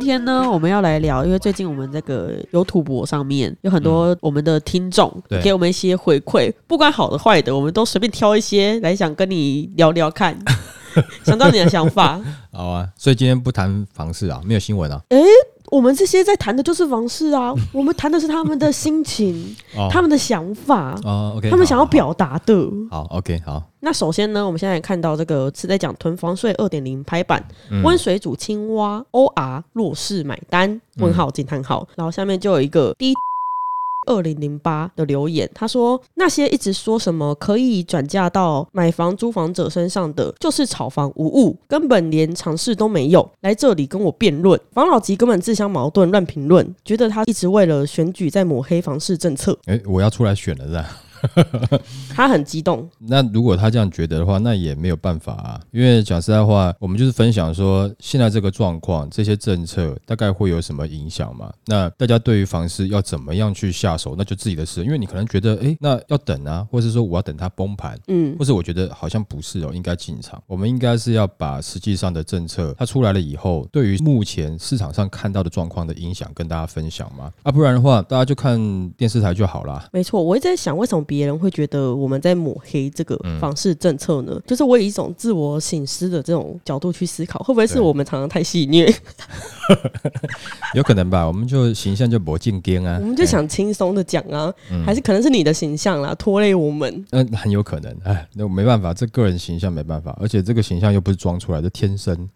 [0.00, 10.36] 天呢， 我们要来聊，因为最近我们这个有土博上面有很多我们的听众对给我们一些回馈，不管好的坏的，我们都随便挑一些来想跟你聊聊看，
[11.22, 12.20] 想知道你的想法。
[12.50, 15.00] 好啊，所以今天不谈房事啊，没有新闻啊。
[15.70, 19.88] 我们这些在谈的就是房事啊，我们谈的是他们的心情、 哦。
[19.90, 22.54] 他们的想法、哦，OK，他们想要表达的。
[22.90, 27.82] 好好，OK，好，那首先呢，我们现在看到这个是在讲囤房税二点零拍板，嗯。
[27.82, 30.80] 温水煮青蛙，OR 弱势买单？
[30.96, 33.14] 问号惊叹号，然后下面就有一个 D
[34.10, 50.86] 二零零八的留言，他说那些一直说什么可以转嫁到买房租房者身上的，就是炒房无误，根本连尝试都没有，来这里跟我辩论，房老吉根本自相矛盾，乱评论，觉得他一直为了选举在抹黑房市政策，哎、我要出来选了是吧？
[52.14, 55.60] 他很激动，那如果他这样觉得的话，那也没有办法啊。
[55.70, 61.52] 因为讲实在话，我们就是分享说现在这个状况，这些政策大概会有什么影响嘛？
[61.66, 64.84] 那大家对于房市要怎么样去下手，那就自己的事。
[64.84, 70.42] 因为你可能觉得，诶，那要等啊，或是说我要等它崩盘，嗯或是我觉得好像不是哦，应该进场。
[70.46, 77.32] 我们应该是要把实际上的政策它出来了以后，对于目前市场上看到的状况的影响跟大家分享嘛。
[77.42, 79.88] 啊，不然的话，大家就看电视台就好啦。
[79.92, 84.40] 没错，我一直在想，为什么别人会觉得我们在抹黑这个嗯房市政策呢？
[84.46, 88.88] 就是我以一种自我醒思的这种角度去思考，会不会是我们常常太戏虐？
[90.74, 97.04] 有可能吧，我们就形象就不进边啊，我们就想轻松的讲啊，嗯还是可能是你的形象啦拖累我们？
[97.10, 102.28] 嗯，很有可能，哎，那我没办法，这个人形象没办法，而且这个形象又不是装出来的，天生，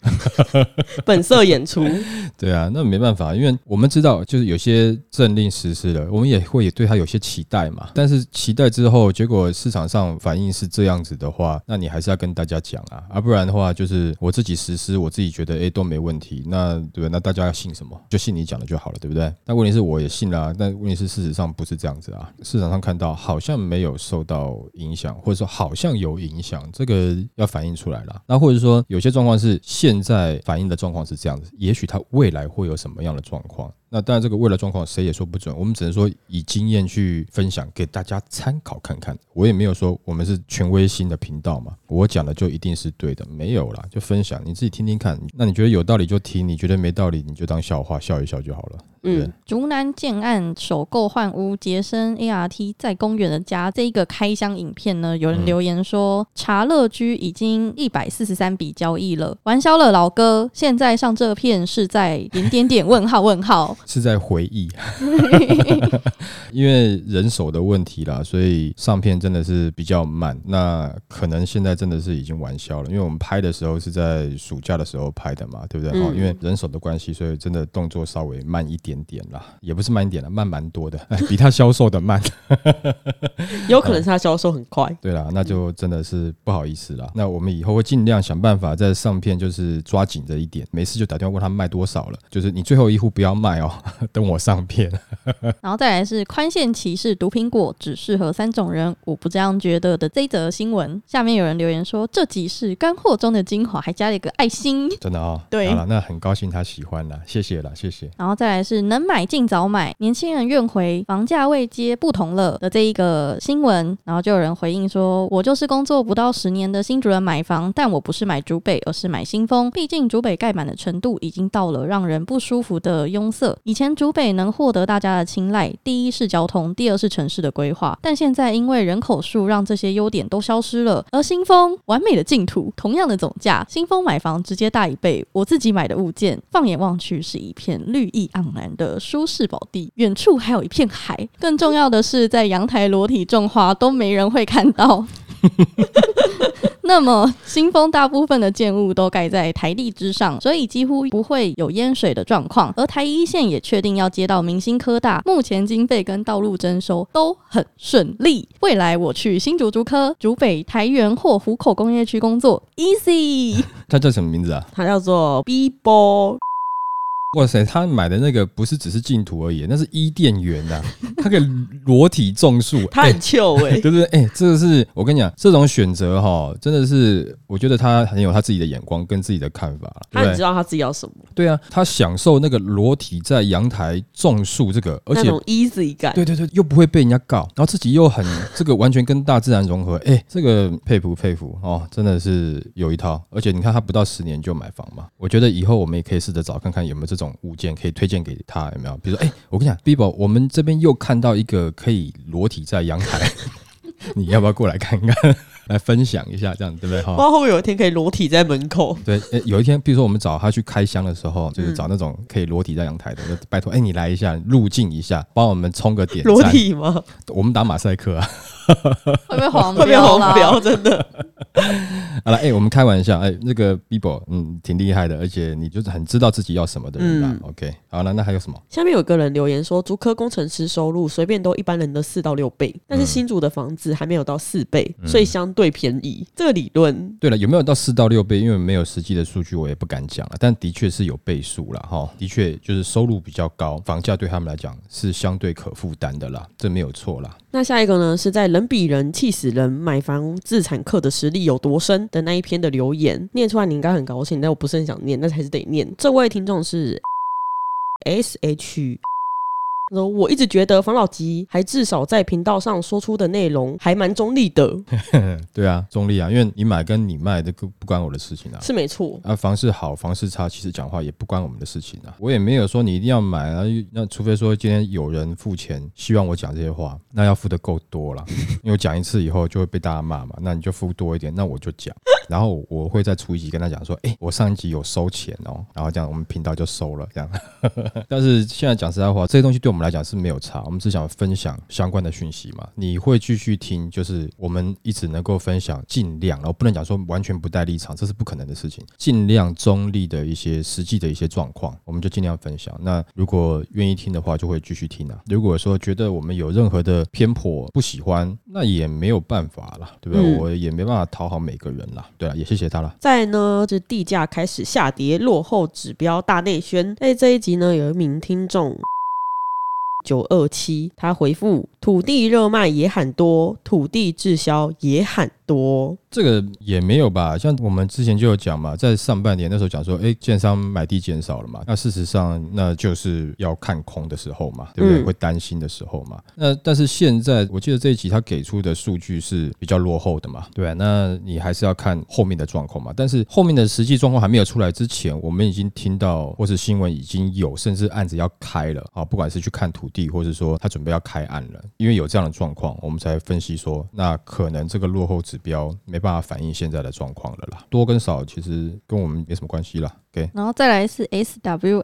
[1.07, 1.87] 本色演出，
[2.37, 17.09] 对啊，那没办法，因为我们知道，就是有些政令实施了，我们也会对他有些期待嘛，但是期待之后，结果市场上反应是这样子的话，那你还是要跟大家讲啊，啊，不然的话，就是我自己实施，我自己觉得哎都没问题，那对不对？
[17.09, 18.01] 那大家要信什么？
[18.09, 19.33] 就信你讲的就好了，对不对？
[19.45, 28.23] 但问题是我也信啦、但问题是事实上不是这样子啊，市场上看到好像没有受到影响，或者说好像有影响，这个要反映出来了。
[28.27, 33.73] 那或者说有些状况是现在反映的状况是这样子，也许它未来会有什么样的状况。
[33.95, 39.17] 那当然，这个未来状况谁也说不准，我们只能说以经验去分享给大家参考看看。
[39.33, 45.17] 我也没有说我们是权威性的频道嘛，我讲的就一定是对的，没有啦，就分享你自己听听看。
[45.33, 48.79] 那你觉得有道理就听，你觉得没道理你就当笑话笑一笑就好了。
[49.05, 62.87] 嗯，竹南建案首购换屋，杰森 ART 在公园的家这一个开箱影片呢，有人留言说，茶乐居已经一百四十三笔交易了，玩消了老哥，现在上这片是在点点点？
[62.87, 64.69] 问号问号， 是在回忆，
[66.51, 70.39] 因为人手的问题啦，所以上片真的是比较慢。
[70.45, 75.99] 那可能现在真的是已经玩消了，因为我们拍的时候是在暑假的时候拍的嘛，对不对？
[75.99, 76.05] 嗯。
[76.05, 82.21] 哦，因为人手的关系，所以真的动作稍微慢一点点点啦，也不是慢一点了，慢蛮多的， 比他销售的慢。
[83.69, 84.85] 有可能是他销售很快。
[85.01, 87.11] 对啦，那就真的是不好意思啦。
[87.15, 93.71] 那我们以后会尽量想办法在上片就是抓紧这一点，没事就打电话问他卖多少了，就是你最后一户不要卖哦，
[94.13, 94.93] 等我上片。
[95.61, 101.03] 然后再来是宽限期是毒苹果，只适合三种人，我不这样觉得的这一则新闻。
[101.07, 104.89] 下面有人留言说，这集是干货中的精华，还加了一个爱心。
[105.01, 108.11] 真的哦，对好了，那很高兴他喜欢啦，谢谢啦，谢谢。
[108.17, 123.57] 然后再来是能买尽早买，年轻人愿回，房价未接不同了的这一个新闻，然后就有人回应说，我就是工作不到十年的新主人买房，但我不是买竹北，而是买新丰，毕竟竹北盖满的程度已经到了让人不舒服的拥塞。
[123.65, 138.64] 以前竹北能获得大家的青睐，第一是交通，第二是城市的规划，但现在因为人口数让这些优点都消失了，而新丰完美的净土，同样的总价，新丰买房直接大一倍，我自己买的物件，放眼望去是一片绿意盎然。
[138.77, 141.29] 的舒适宝地，远处还有一片海。
[141.41, 145.05] 更重要的是，在阳台裸体种花都没人会看到。
[146.87, 152.73] 那么，新丰大部分的建物都盖在台地之上，所以几乎不会有淹水的状况。
[152.77, 158.47] 而台一线也确定要接到明星科大，目前经费跟道路征收都很顺利。
[158.61, 163.63] 未来我去新竹竹科、竹北、台园或湖口工业区工作，easy。
[163.89, 164.63] 他叫什么名字啊？
[164.73, 166.39] 他叫做 B 波
[167.35, 170.83] 哇塞，他买的那个不是只是净土而已，那是伊甸园呐，
[171.19, 171.47] 他可以
[171.85, 174.05] 裸体种树， 他很秀哎、 对不对？
[174.07, 179.95] 哎、这个是我跟你讲，这种选择哈，真的是我觉得他很有他自己的眼光跟自己的看法？
[180.11, 186.15] 他很知道他自己要什么，对啊，他享受那个裸体在阳台种树这个，而且那种 easy 感。
[186.15, 193.23] 对对对，又不会被人家告，然后自己又很这个完全跟大自然融合，哎，这个佩服佩服哦，真的是有一套。
[193.31, 198.97] 而且你看他不到十年就买房嘛，我觉得以后我们也可以试着找看看有没有这种物件可以推荐给他，有没有？
[198.99, 203.31] 比如说，哎，我跟你讲，Bibo，我们这边又看到一个可以裸体在阳台，
[204.17, 205.37] 你要不要过来看看，
[205.69, 207.03] 来分享一下，这样对不对？
[207.05, 208.97] 哈、不知道会不会有一天可以裸体在门口？
[209.05, 216.43] 对，诶有一天，比如说我们找他去开箱的时候，就是嗯找那种可以裸体在阳台的，就拜托，哎、你来一下，入境一下，帮我们冲个点裸。
[216.51, 217.03] 体吗？
[217.29, 218.29] 我们打马赛克啊。
[219.29, 221.07] 会被黄会被标啦黄标，真的。
[222.25, 227.29] 好了，哎、我们开玩笑，哎、那个 Bibo，嗯，挺厉害的，而且你就是很知道自己要什么的人啦。
[227.31, 228.59] 嗯 OK，好了，那还有什么？
[228.71, 236.27] 下面有个人留言说，竹科工程师收入随便都一般人的四到六倍，但是新竹的房子还没有到四倍，所以相对便宜。
[236.37, 238.41] 这个理论对了，有没有到四到六倍？
[238.41, 240.33] 因为没有实际的数据，我也不敢讲了。
[240.39, 247.35] 但的确是有倍数了哈，的确就是收入比较高，房价对他们来讲是相对可负担的啦，这没有错啦。
[247.51, 255.89] 那下一个呢，是在人比人气死人，买房自产客的实力有多深的那一篇的留言，念出来你应该很高兴，但我不是很想念，但是还是得念。
[255.97, 257.01] 这位听众是
[258.05, 258.99] S H。
[259.91, 264.75] 说我一直觉得房老吉还至少在频道上说出的内容还蛮中立的，
[265.53, 268.61] 对啊，中立啊，因为你买跟你卖这个不关我的事情啊。
[268.63, 269.21] 是没错。
[269.23, 272.15] 啊，房市好，房市差，其实讲话也不关我们的事情啊。
[272.19, 278.25] 我也没有说你一定要买啊，那除非说今天有人付钱，希望我讲这些话，那要付的够多了。
[278.63, 281.95] 因为我讲一次以后就会被大家骂嘛，那你就付多一点，那我就讲，
[282.29, 287.31] 然后我会再出一集跟他讲说，哎、我上一集有收钱哦，然后这样我们频道就收了这样。
[288.09, 292.69] 但是现在讲实在话，这些东西对我们来讲是没有差，我们只想分享相关的讯息嘛。
[292.75, 298.85] 你会继续听，就是我们一直能够分享，尽量，然后不能讲说完全不带立场，这是不可能的事情。
[298.99, 302.75] 尽量中立的一些实际的一些状况，我们就尽量分享。
[302.81, 305.21] 那如果愿意听的话，就会继续听啊。
[305.27, 310.25] 如果说觉得我们有任何的偏颇不喜欢，那也没有办法了，对不对？
[310.25, 312.09] 嗯我也没办法讨好每个人啦。
[312.17, 312.95] 对啊，也谢谢他了。
[313.01, 316.95] 再呢，这地价开始下跌，落后指标大内宣。
[316.97, 318.77] 在这一集呢，有一名听众
[320.05, 325.97] 九二七，他回复：土地热卖也很多，土地滞销也很多。
[326.11, 335.03] 这个也没有吧，像我们之前就有讲嘛，在上半年那时候讲说，哎，建商买地减少了嘛，那事实上那就是要看空的时候嘛，对不对？
[335.03, 336.23] 嗯会担心的时候嘛。
[336.35, 342.93] 那但是现在我记得这一集他给出的数据是比较落后的嘛，对啊，那你还是要看后面的状况嘛。
[342.97, 357.65] 但是后面的实际状况还没有出来之前，我们已经听到或是新闻已经有，甚至案子要开了啊，不管是去看土地，或是说他准备要开案了，因为有这样的状况，我们才分析说，那可能这个落后指标没办法反映现在的状况了啦。
[357.71, 359.91] 多跟少其实跟我们没什么关系啦。
[360.13, 361.81] OK，然后再来是 S W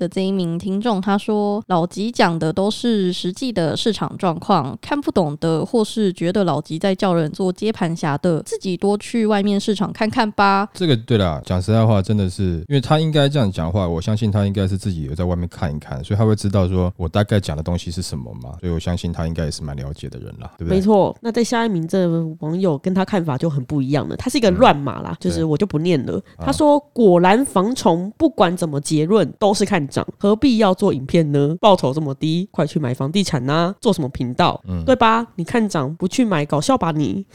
[0.00, 10.66] 的这一名听众，他说老吉讲的都是实际的市场状况，看不懂的或是觉得老吉在叫人做接盘侠的，自己多去外面市场看看吧。
[10.72, 20.78] 这个对啦，讲实在话，真的是，因为他应该这样讲话，我相信他应该是自己有在外面看一看，所以他会知道说我大概讲的东西是什么嘛，所以我相信他应该也是蛮了解的人啦，对不对？
[20.78, 26.18] 没错，那在下一名这位网友跟他看法就很不一样了，他是一个乱码啦，就是我就不念了。
[26.38, 31.56] 他说：“果然防虫不管怎么结论都是看涨，何必要做影片呢？
[31.60, 34.60] 报酬这么低，快去买房地产呐、做什么频道？
[34.68, 35.26] 嗯对吧？
[35.34, 37.26] 你看涨不去买，搞笑吧你？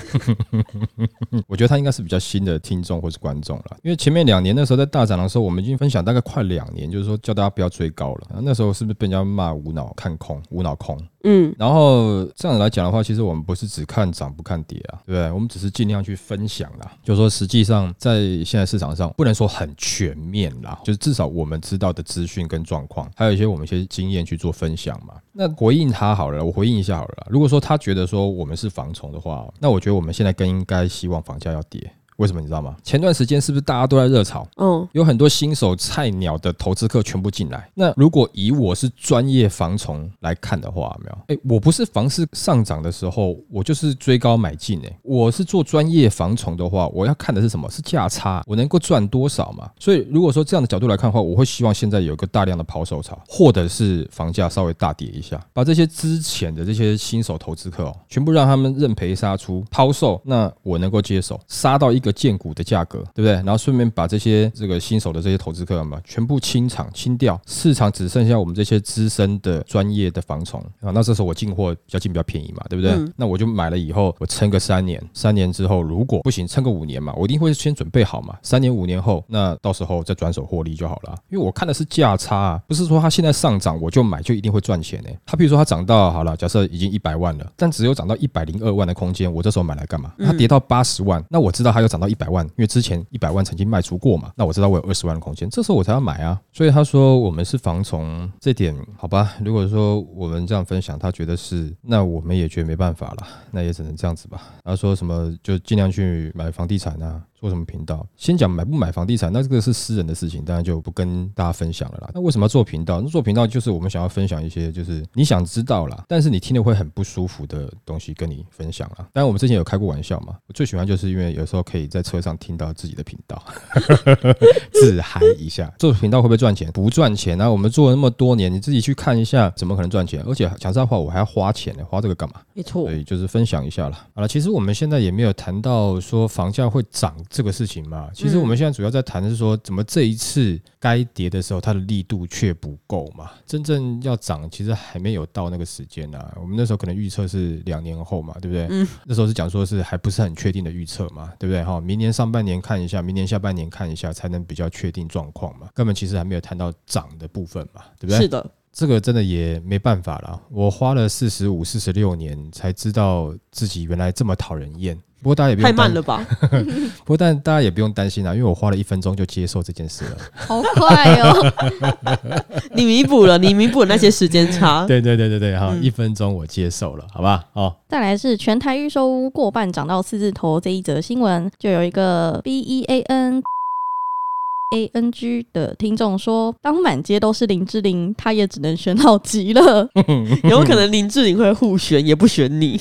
[1.48, 8.42] 我觉得他应该是比较新的听众或是观众了，因为前面两年那时候在大涨的时候，我们已经分享大概快两年，就是说叫大家不要追高了。
[8.42, 10.98] 那时候是不是被人家骂无脑看空、无脑空？
[11.28, 15.32] 嗯，然后这样来讲的话，其实我们不是只看涨不看跌啊，对不对？
[15.32, 25.16] 我们只是尽量去分享啦，就是说实际上在现在市场上不能说很全面啦，就是至少我们知道的资讯跟状况，还有一些我们一些经验去做分享嘛。
[25.34, 27.28] 那回应他好了，我回应一下好了。
[27.30, 31.92] 如果说他觉得说我们是防虫的话，那我觉得我们现在更应该希望房价要跌。
[32.18, 32.76] 为什么你知道吗？
[32.84, 34.48] 前段时间是不是大家都在热炒？
[34.58, 37.70] 嗯，有很多新手菜鸟的投资客全部进来。
[37.74, 41.18] 那如果以我是专业防虫来看的话，没有？
[41.36, 44.80] 哎，我不是房市上涨的时候，我就是追高买进。
[44.86, 47.70] 哎，我是做专业防虫的话，我要看的是什么？
[47.70, 49.70] 是价差，我能够赚多少嘛？
[49.80, 63.34] 所以如果说这样的角度来看的话，我会希望现在有一个大量的抛售潮，或者是房价稍微大跌一下，把这些之前的这些新手投资客哦，全部让他们认赔杀出抛售，那我能够接手，杀到一个个建股的价格，对不对？
[63.34, 70.92] 然后顺便把这些这个新手的这些投资客嘛，全部清场清掉，市场只剩下我们这些资深的专业的防虫啊。
[70.94, 72.92] 那这时候我进货比较进比较便宜嘛，对不对？
[72.92, 78.38] 嗯那我就买了以后，我撑个三年，三年之后如果不行，撑个五年嘛，我一定会先准备好嘛。
[78.44, 81.18] 三年五年后，那到时候再转手获利就好了啊。
[81.30, 90.14] 因为我看的是价差啊，不是说它现在上涨我就买就一定会赚钱呢、它比如说它涨到好了，假设已经一百万了，但只有涨到一百零二万的空间，我这时候买来干嘛？
[90.20, 96.40] 它跌到八十万，那我知道它又涨到一百万，因为之前一百万曾经卖出过嘛，那我知道我有二十万的空间，这时候我才要买啊。
[96.52, 99.34] 所以他说我们是防从，这点好吧？
[99.44, 104.42] 如果说我们这样分享，他觉得是，那我们也觉得没办法了，那也只能这样子吧。
[104.66, 108.04] 他说什么就尽量去买房地产啊，做什么频道？
[108.18, 112.10] 先讲买不买房地产，那这个是私人的事情，当然就不跟大家分享了啦。
[112.12, 113.00] 那为什么要做频道？
[113.00, 119.08] 那做频道就是我们想要分享一些就是你想知道啦，但是你听了会很不舒服的东西跟你分享啦。
[119.14, 123.40] 当然我们之前有开过玩笑嘛，我最喜欢就是因为有时候可以在车上听到自己的频道，
[124.74, 125.72] 自嗨一下。
[125.78, 126.72] 做频道会不会赚钱？
[126.72, 127.48] 不赚钱啊！
[127.48, 130.24] 我们做了那么多年，你自己去看一下，怎么可能赚钱？
[130.26, 132.42] 而且讲实在话，我还要花钱呢，花这个干嘛？
[132.56, 134.08] 没错所，以就是分享一下啦。
[134.16, 138.10] 好了，其实我们现在也没有谈到说房价会涨这个事情嘛。
[138.14, 143.30] 其实我们现在主要在谈的是说，怎么这一次该跌的时候，它的力度却不够嘛。
[143.46, 146.34] 真正要涨，其实还没有到那个时间啊。
[146.40, 148.68] 我们那时候可能预测是两年后嘛，对不对？
[148.70, 151.62] 嗯，那时候是讲说是还不是很确定的预测嘛，对不对？
[151.62, 155.68] 哈，明年上半年看一下，明年下半年看一下，才能比较确定状况嘛。
[155.74, 158.22] 根本其实还没有谈到涨的部分嘛，对不对？
[158.22, 164.98] 是的，这个真的也没办法了，我花了四十五、四十六年才知道自己原来这么讨人厌。
[165.24, 166.24] 不过大家也不用太慢了吧？
[166.52, 170.18] 不过但大家也不用担心啦，因为我花了一分钟就接受这件事了。
[170.36, 171.54] 好快哦！
[172.76, 174.86] 你弥补了，你弥补了那些时间差。
[174.86, 177.46] 对对对对对，哈，嗯一分钟我接受了，好吧？
[177.54, 183.42] 哦，再来是全台预售屋过半涨到四字头这一则新闻，就有一个 B E A N
[184.74, 189.88] A N G 的听众说，当满街都是林志玲，他也只能选好极了。
[190.50, 192.78] 有可能林志玲会互选，也不选你。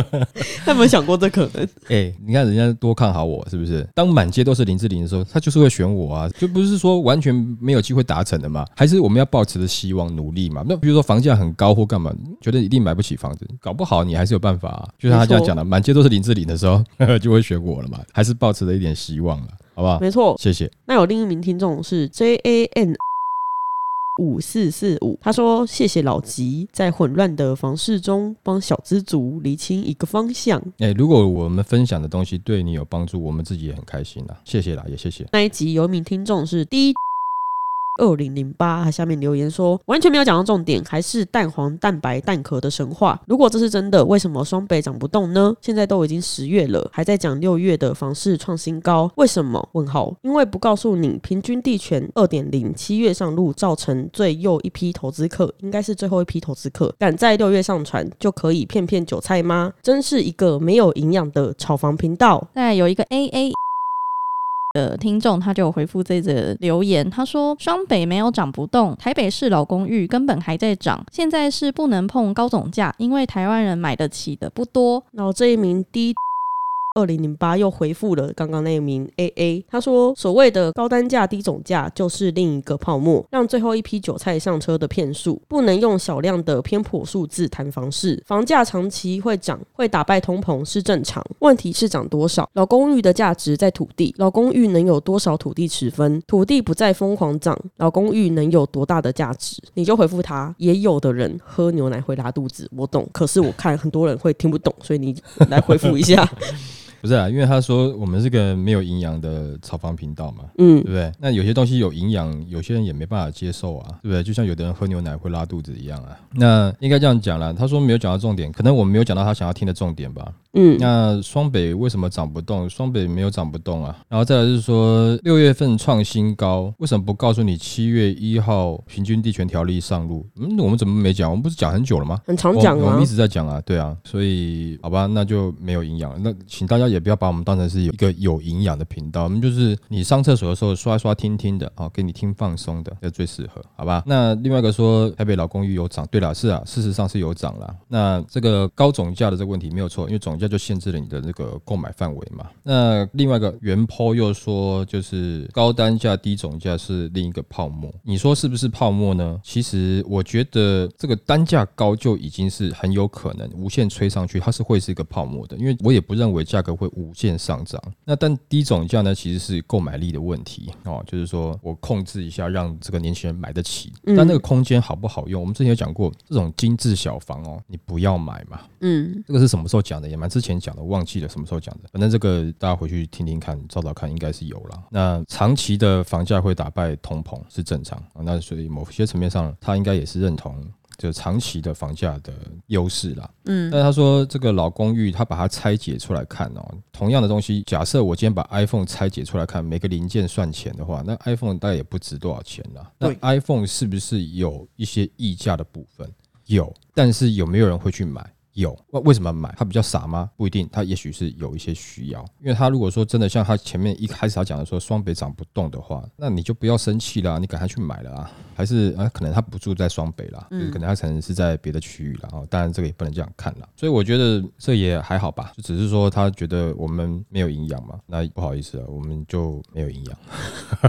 [0.64, 1.66] 他有没有想过这可能？
[1.88, 3.86] 哎、你看人家多看好我，是不是？
[3.94, 8.64] 当满街都是林志玲的时候，他就是会选我啊，就不是说完全没有机会达成的嘛？
[8.76, 10.62] 还是我们要抱持着希望努力嘛？
[10.68, 14.88] 那比如说房价很高或干嘛，觉得一定买不起房子，搞不好你还是有办法啊。
[14.98, 16.84] 就像他这样讲的，满街都是林志玲的时候，
[17.18, 19.98] 就会选我了嘛，还是抱持着一点希望了，好不好？
[20.00, 20.34] 没错。
[20.38, 20.70] 谢谢。
[20.86, 22.94] 那有另一名听众是 J A N
[24.22, 30.62] 五四四五，他说：“谢谢老吉，在混乱的房事中帮小资族厘清一个方向。
[30.78, 36.94] 哎、如果我们分享的东西对你有帮助，我们自己也很开心啦，谢谢啦，也谢谢。”那一集有一名听众是第一。
[38.00, 43.20] 二零零八，下面留言说完全没有讲到重点，还是蛋黄、蛋白、蛋壳的神话。
[43.26, 45.54] 如果这是真的，为什么双北涨不动呢？
[45.60, 49.68] 现在都已经十月了，还在讲六月的房市创新高，为什么？
[49.72, 59.72] 问号，因为不告诉你平均地权二点零七月上路，造成最右一批投资客，应该是最后一批投资客，敢在六月上传就可以骗骗韭菜吗？
[59.82, 62.46] 真是一个没有营养的炒房频道。
[62.54, 63.52] 那有一个 A A
[64.74, 75.02] 的听众，他就回复这则留言，他说：双北没有涨不动，台北市老公寓根本还在涨，现在是不能碰高总价，因为台湾人买得起的不多。
[75.12, 76.12] 然后这一名低
[76.94, 92.48] 二零零八又回复了刚刚那名 A A，他说所谓的高单价低总价就是另一个泡沫，让最后一批韭菜上车的骗术，不能用小量的偏颇数字谈房市，房价长期会涨，会打败通膨是正常，问题是涨多少？
[92.52, 96.22] 老公寓的价值在土地，老公寓能有多少土地持分？
[96.28, 99.60] 土地不再疯狂涨，老公寓能有多大的价值？
[99.74, 105.16] 你就回复他，也有的人喝牛奶会拉肚子，我懂，可是我看很多人会听不懂，所以你
[105.50, 106.24] 来回复一下。
[107.04, 111.12] 不是啊，因为他说我们是个没有营养的炒房频道嘛，嗯对不对？
[111.20, 114.22] 那有些东西有营养，有些人也没办法接受啊，对不对？
[114.22, 116.18] 就像有的人喝牛奶会拉肚子一样啊。
[116.32, 120.32] 那应该这样讲啦，他说没有讲到重点，可能我们没有讲到他想要听的重点吧。
[120.54, 122.68] 嗯，那双北为什么涨不动？
[122.68, 123.96] 双北没有涨不动啊。
[124.08, 130.26] 然后再来就是说六月份创新高，为什么不告诉你七月一号平均地权条例上路？
[130.36, 131.30] 嗯，我们怎么没讲？
[131.30, 132.20] 我们不是讲很久了吗？
[132.26, 133.06] 很常讲啊我我们一。
[133.06, 136.18] 直在讲啊，对啊，所以好吧，那就没有营养了。
[136.18, 144.02] 那请大家也不要把我们当成是一个有营养的频道，我们就是你上厕所的时候刷一刷听听的啊，给你听放松的，这最适合，好吧？
[144.04, 147.72] 那另外一个说台北老公寓有涨，对了，是啊，事实上是有涨了。
[147.86, 152.48] 那这个高总价的这个问题没有错，因为总价就限制了你的那个购买范围嘛。
[152.62, 159.40] 那另外一个原 po 又说，就是高单价低总价是另一个泡沫，你说是不是泡沫呢？
[159.42, 167.82] 其实我觉得这个单价高就已经是很有可能无限吹上去，它是会是一个泡沫的，因为我也不认为价格会会无限上涨。
[168.04, 175.40] 那但低总价呢，其实是购买力的问题哦，就是说我控制一下，让这个年轻人买得起，嗯但那个空间好不好用？
[175.40, 178.60] 我们之前有讲过，这种精致小房哦，你不要买嘛。
[178.80, 180.08] 嗯，这个是什么时候讲的？
[180.08, 181.88] 也蛮之前讲的，忘记了什么时候讲的。
[181.92, 184.82] 反正这个大家回去听听看，找找看，应该是有了。
[184.90, 190.66] 那长期的房价会打败通膨是正常啊，那所以某些层面上，他应该也是认同。
[190.96, 192.32] 就长期的房价的
[192.68, 202.92] 优势啦，嗯但是他说这个老公寓，他把它拆解出来看哦，同样的东西，假设我今天把 iPhone 拆解出来看，每个零件算钱的话，那 iPhone 大概也不值多少钱啦。
[202.96, 206.08] 那 iPhone 是不是有一些溢价的部分？
[206.46, 208.24] 有，但是有没有人会去买？
[208.54, 209.54] 有，为为什么买？
[209.56, 210.30] 他比较傻吗？
[210.36, 212.24] 不一定，他也许是有一些需要。
[212.40, 218.30] 因为他如果说真的像他前面一开始他讲的说双北涨不动的话，那你就不要生气啦，你赶快去买了啊。
[218.56, 222.28] 还是啊，可能他不住在双北啦，就是可能他可能是在别的区域啦。
[222.32, 223.68] 哦，当然这个也不能这样看啦。
[223.74, 230.16] 所以我觉得这也还好吧，就只是说他觉得我们没有营养嘛，那不好意思啊，我们就没有营养。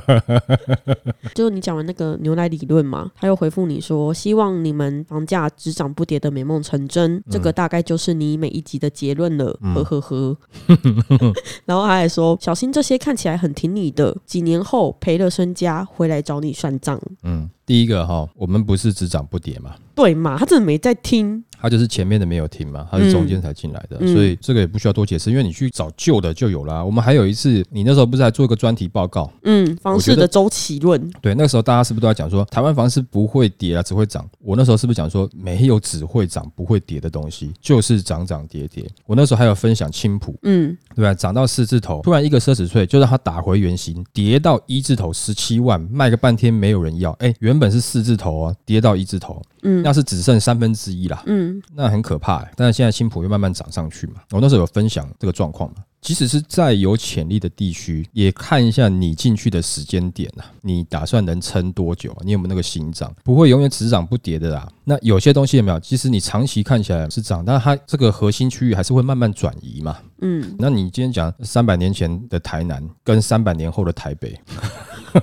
[1.33, 10.37] 就你讲完那个牛奶理论嘛，他又回复你说，希望你们房价只涨不跌的美梦成真，这个大概就是你每一集的结论了，呵呵呵。
[11.65, 20.37] 然后他还说，小心这些看起来很挺你的，几年后赔了身家回来找你算账，嗯，第一个哈，我们不是只涨不跌嘛，对嘛？
[20.37, 26.85] 他真的没在听，他就是前面的没有停嘛，他是中间才进来的，嗯所以这个也不需要多解释，因为你去找旧的就有啦。
[26.85, 29.31] 我们还有一次，你那时候不是还做一个专题报告？
[29.43, 34.23] 嗯，房市的周期论，对，那个时候大家是不是都在讲说台湾房市不会跌啊，只会涨？
[34.43, 38.87] 我那时候是不是讲说没有只会涨不会跌的东西，就是涨涨跌跌？
[39.07, 41.13] 我那时候还有分享青浦，嗯对吧？
[41.15, 47.11] 涨到四字头，突然一个奢侈税就让它打回原形，跌到一字头十七万，卖个半天没有人要。
[47.13, 51.21] 哎，原本是四字头啊，跌到一字头，嗯那是只剩三分之一啦。
[51.25, 52.51] 嗯那很可怕、欸。
[52.55, 55.77] 但是现在青浦又慢慢涨上去嘛，我那时候有分享这个状况嘛。
[56.01, 62.21] 即使是再有潜力的地区，也看一下你进去的时间点啊，你打算能撑多久、啊？
[62.23, 63.11] 你有没有那个心脏？
[63.23, 64.69] 不会永远只涨不跌的啦。
[64.83, 65.79] 那有些东西有没有？
[65.79, 69.97] 其实你长期看起来是涨，但它这个核心区域还是会慢慢转移嘛。
[70.21, 74.39] 嗯，那你今天讲三百年前的台南跟三百年后的台北，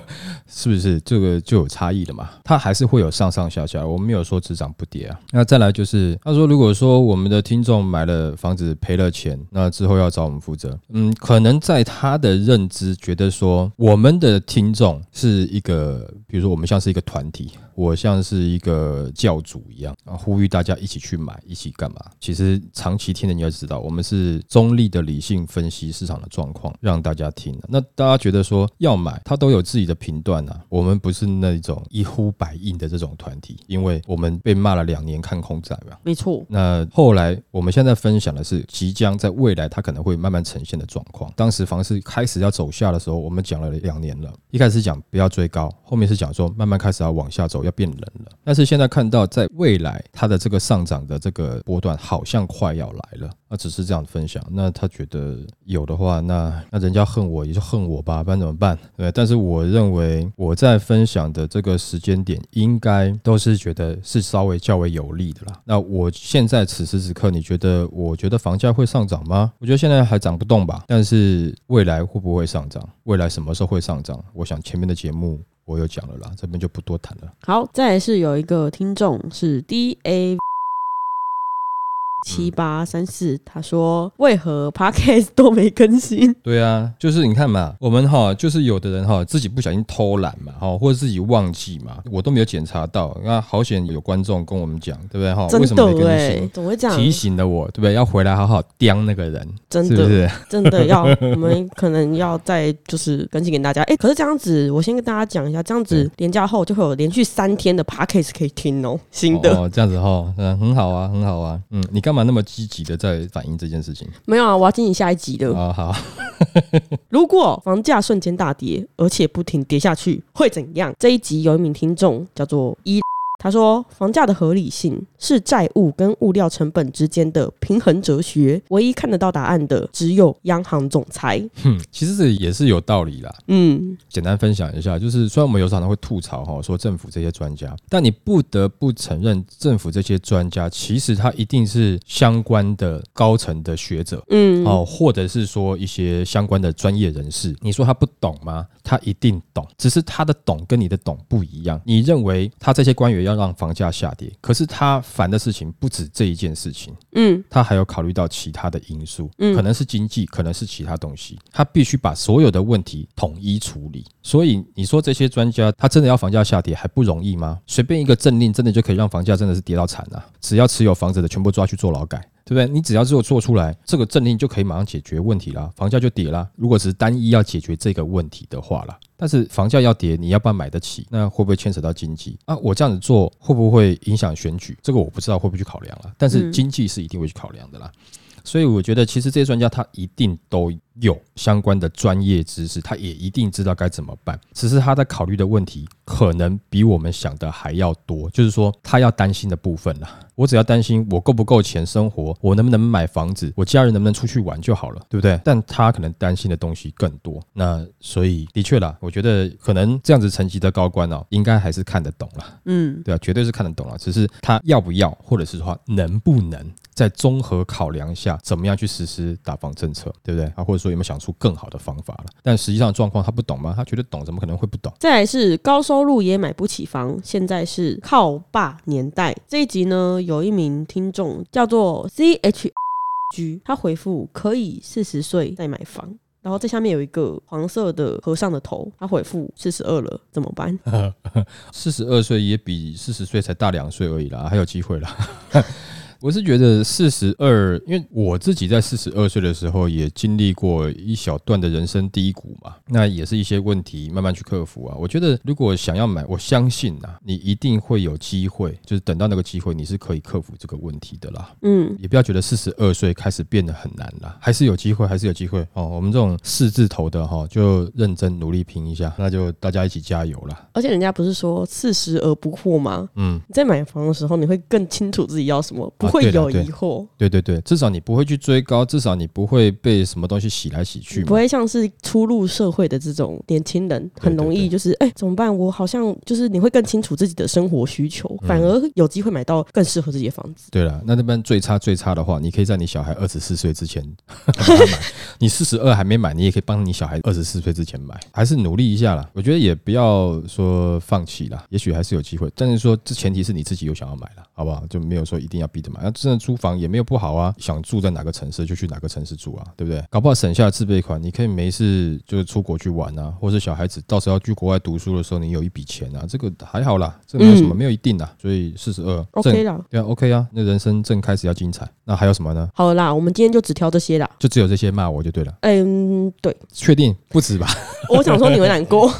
[0.47, 2.29] 是不是这个就有差异了嘛？
[2.43, 5.19] 它还是会有上上下下，我们没有说只涨不跌啊。
[5.31, 10.77] 那再来就是，他说如果说我们的听众买了房子赔了钱，那之后要找我们负责。
[10.89, 21.99] 嗯，可能在他的认知觉得说，我们的听众是一个，比如说我们像是一个团体，我像是一个教主一样啊，呼吁大家一起去买，一起干嘛？
[22.19, 27.67] 其实长期听的你要知道，我们是中立的理性分析市场的状况，让大家听的。
[27.69, 30.63] 那大家觉得说要买，他都有自己的评断啊。
[30.69, 35.97] 我们不是那种一呼百应的这种团体，因为我们被骂了两年看空仔嘛。
[36.03, 41.31] 没错，那后来我们现在分享的是即将在未来它可能会慢慢呈现的状况。
[41.35, 44.33] 当时房市开始要走下的时候，我们讲了两年了。
[44.51, 48.31] 一开始讲不要追高，后面是讲说慢慢开始要往下走，要变冷了。
[48.43, 53.29] 但是现在看到在未来它的这个上涨的这个波段好像快要来了。
[53.49, 54.43] 那只是这样分享。
[54.49, 58.75] 那他觉得有的话，那那人家恨我也就恨我吧，不然怎么办？
[58.97, 65.61] 对，但是我认为我在分享的这个时间点，应该都是觉得是稍微较为有利的啦。
[65.65, 69.53] 那我现在此时此刻，你觉得我觉得房价会上涨吗？
[69.59, 72.83] 我觉得现在还涨不动吧，但是未来会不会上涨？
[73.03, 74.19] 未来什么时候会上涨？
[74.33, 77.33] 我想前面的节目我有讲了啦，这边就不多谈了。
[77.43, 80.37] 好，再来是有一个听众是 D A
[82.23, 86.33] 七八三四，他说为何 Podcast 都没更新？
[86.41, 93.15] 对啊，就是你看嘛，我们哈，就是有的人哈自己不小心偷懒嘛，哈，或者自己忘记嘛，我都没有检查到。
[93.23, 95.47] 那好险有观众跟我们讲，对不对哈？
[95.59, 96.97] 为什真么没更新？，怎么会这样？
[96.97, 97.93] 提醒了我，对不对？
[97.93, 100.31] 要回来好好刁那个人，真的是不是？
[100.49, 103.81] 真的要， 我们可能要再就是更新给大家。
[103.83, 109.55] 哎、可是这样子，我先跟大家讲一下，这样子连假后就会有连续三天的 Podcast 可以听哦，新的。
[109.57, 115.51] 哦，这样子哈，嗯，很好啊，很好啊，嗯，你干嘛那么积极的在反映这件事情没有啊，我要进行下一集的。
[115.57, 115.73] 啊？
[115.73, 115.91] 好，
[117.09, 120.93] 如果房价瞬间大跌，而且不停跌下去，会怎样？
[120.99, 123.01] 这一集有一名听众叫做一，
[123.43, 131.43] 他说房价的合理性是债务跟物料成本之间的平衡哲学，唯一看得到答案的只有央行总裁。
[131.61, 133.29] 哼，其实这也是有道理啦。
[133.49, 144.23] 嗯，简单分享一下，就是虽然我们有常常会吐槽哈，说政府这些专家，但你不得不承认，政府这些专家其实他一定是相关的高层的学者。
[144.29, 148.65] 嗯，哦，或者是说一些相关的专业人士，你说他不懂吗？
[148.83, 151.81] 他一定懂，只是他的懂跟你的懂不一样。
[151.83, 164.05] 你认为他这些官员要要让房价下跌，可是他烦的事情不止这一件事情，嗯他还有考虑到其他的因素，嗯可能是经济，可能是其他东西，他必须把所有的问题统一处理。
[164.21, 167.59] 所以你说这些专家，他真的要房价下跌还不容易吗？
[167.65, 170.23] 随便一个政令，真的就可以让房价真的是跌到惨啊！
[170.39, 172.23] 只要持有房子的全部抓去做劳改。
[172.45, 172.67] 对不对？
[172.67, 176.49] 你只要只有做出来，这个政令就可以马上解决问题啦，房价就跌啦。
[176.55, 181.07] 如果只是单一要解决这个问题的话啦，但是房价要跌，你要不要买得起？
[181.09, 182.57] 那会不会牵扯到经济啊？
[182.57, 184.77] 我这样子做会不会影响选举？
[184.81, 186.13] 这个我不知道会不会去考量了。
[186.17, 187.91] 但是嗯经济是一定会去考量的啦。
[188.43, 194.39] 所以我觉得，其实这些专家他一定都有相关的专业知识，他也一定知道该怎么办。
[194.53, 200.19] 只是他在考虑的问题可能比我们想的还要多，就是说他要担心的部分啦。
[200.35, 205.39] 我只要担心我够不够钱生活，我能不能买房子，我家人能不能出去玩就好了，对不对？
[205.43, 207.39] 但他可能担心的东西更多。
[207.53, 212.59] 那所以的确啦，我觉得可能这样子层级的高官哦，应该还是看得懂了。
[212.65, 216.59] 嗯对啊，绝对是看得懂了，只是他要不要，或者是说能不能
[216.93, 220.47] 在综合考量下，怎么样去实施打房政策，对不对？
[220.55, 222.25] 啊，或者说有没有想出更好的方法了？
[222.41, 223.73] 但实际上状况他不懂吗？
[223.75, 224.93] 他觉得懂，怎么可能会不懂？
[224.99, 229.35] 再来是高收入也买不起房，现在是靠爸年代。
[229.47, 232.71] 这一集呢，有一名听众叫做 C H
[233.35, 236.17] G，他回复可以四十岁再买房。
[236.43, 240.77] 然后在下面有一个黄色的和尚的头，他回复四十二了，怎么办？
[241.71, 245.15] 四十二岁也比四十岁才大两岁而已啦，还有机会啦。
[246.23, 254.95] 我是觉得四十二，因为我自己在四十二岁的时候也经历过一小段的人生低谷嘛，那也是一些问题慢慢去克服啊。
[254.97, 261.53] 我觉得如果想要买，我相信呐、你一定会有机会，就是等到那个机会，你是可以克服这个问题的啦。
[261.61, 265.89] 嗯，也不要觉得四十二岁开始变得很难啦，还是有机会，还是有机会哦。
[265.89, 270.69] 我们这种四字头的哈、就认真努力拼一下，那就大家一起加油啦。
[270.71, 273.09] 而且人家不是说四十而不惑吗？
[273.15, 281.23] 嗯，你在买房的时候，你会更清楚自己要什么，不会有疑惑，对对对，至少你不会去追高，至少你不会被什么东西洗来洗去。
[281.23, 285.55] 不会像是初入社会的这种年轻人，很容易就是哎、怎么办？
[285.57, 290.69] 我好像就是你会更清楚自己的生活需求，嗯反而有机会买到更适合自己的房子。
[290.71, 294.03] 对了，那那边最差最差的话，你可以在你小孩二十四岁之前。
[295.39, 299.27] 你四十二还没买，你也可以帮你小孩二十四岁之前买，还是努力一下啦。
[299.33, 302.51] 我觉得也不要说放弃啦，也许还是有机会。
[302.55, 304.85] 但是说这前提是你自己有想要买了，好不好？
[304.89, 306.02] 就没有说一定要逼着买。
[306.03, 310.03] 那真的租房也没有不好啊，想住在哪个城市就去哪个城市住啊，对不对？
[310.09, 318.35] 搞不好省下自备款，你可以没事就是出国去玩啊，或者小孩子到时候要去国外读书的时候，你有一笔钱啊，这个还好啦，这个没有什么，嗯没有一定啦。
[318.39, 321.89] 所以四十二 OK 啦，对啊，OK 啊，那人生正开始要精彩。
[322.05, 322.69] 那还有什么呢？
[322.73, 324.29] 好了啦，我们今天就只挑这些啦。
[324.37, 325.53] 就只有这些骂我就对了。
[325.61, 327.67] 嗯，对，确定不止吧？
[328.09, 329.07] 我想说你会难过。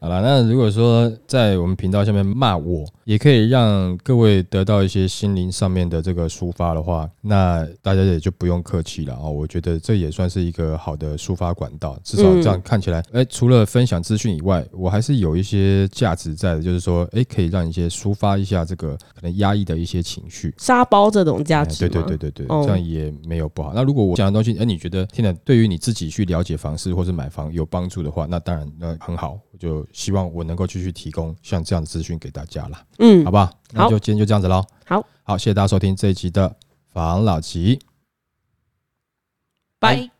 [0.00, 9.32] 好了，那如果说在我们频道下面骂我，也可以让各位得到一些心灵上面的这个抒发的话，那大家也就不用客气了啊、哦。
[9.32, 20.54] 我觉得这也算是一个好的抒发管道，至少这样看起来，哎、除了分享资讯以外，我还是有一些价值在的，就是说，哎、可以让一些抒发一下这个可能压抑的一些情绪。
[20.56, 23.72] 沙包这种价哎值吗，对对对对对，哦这样也没有不好。
[23.74, 29.38] 那如果我讲的东西，哎，你觉得听了对于你自己去了解房市或是买房有帮助的话，那当然那很好。
[29.52, 33.50] 我就希望我能够继续提供像这样的资讯给大家啦，嗯好，不好？
[33.72, 34.64] 那就今天就这样子喽。
[34.86, 36.56] 好，好，谢谢大家收听这一集的
[36.92, 37.78] 房老吉。
[39.80, 40.10] 拜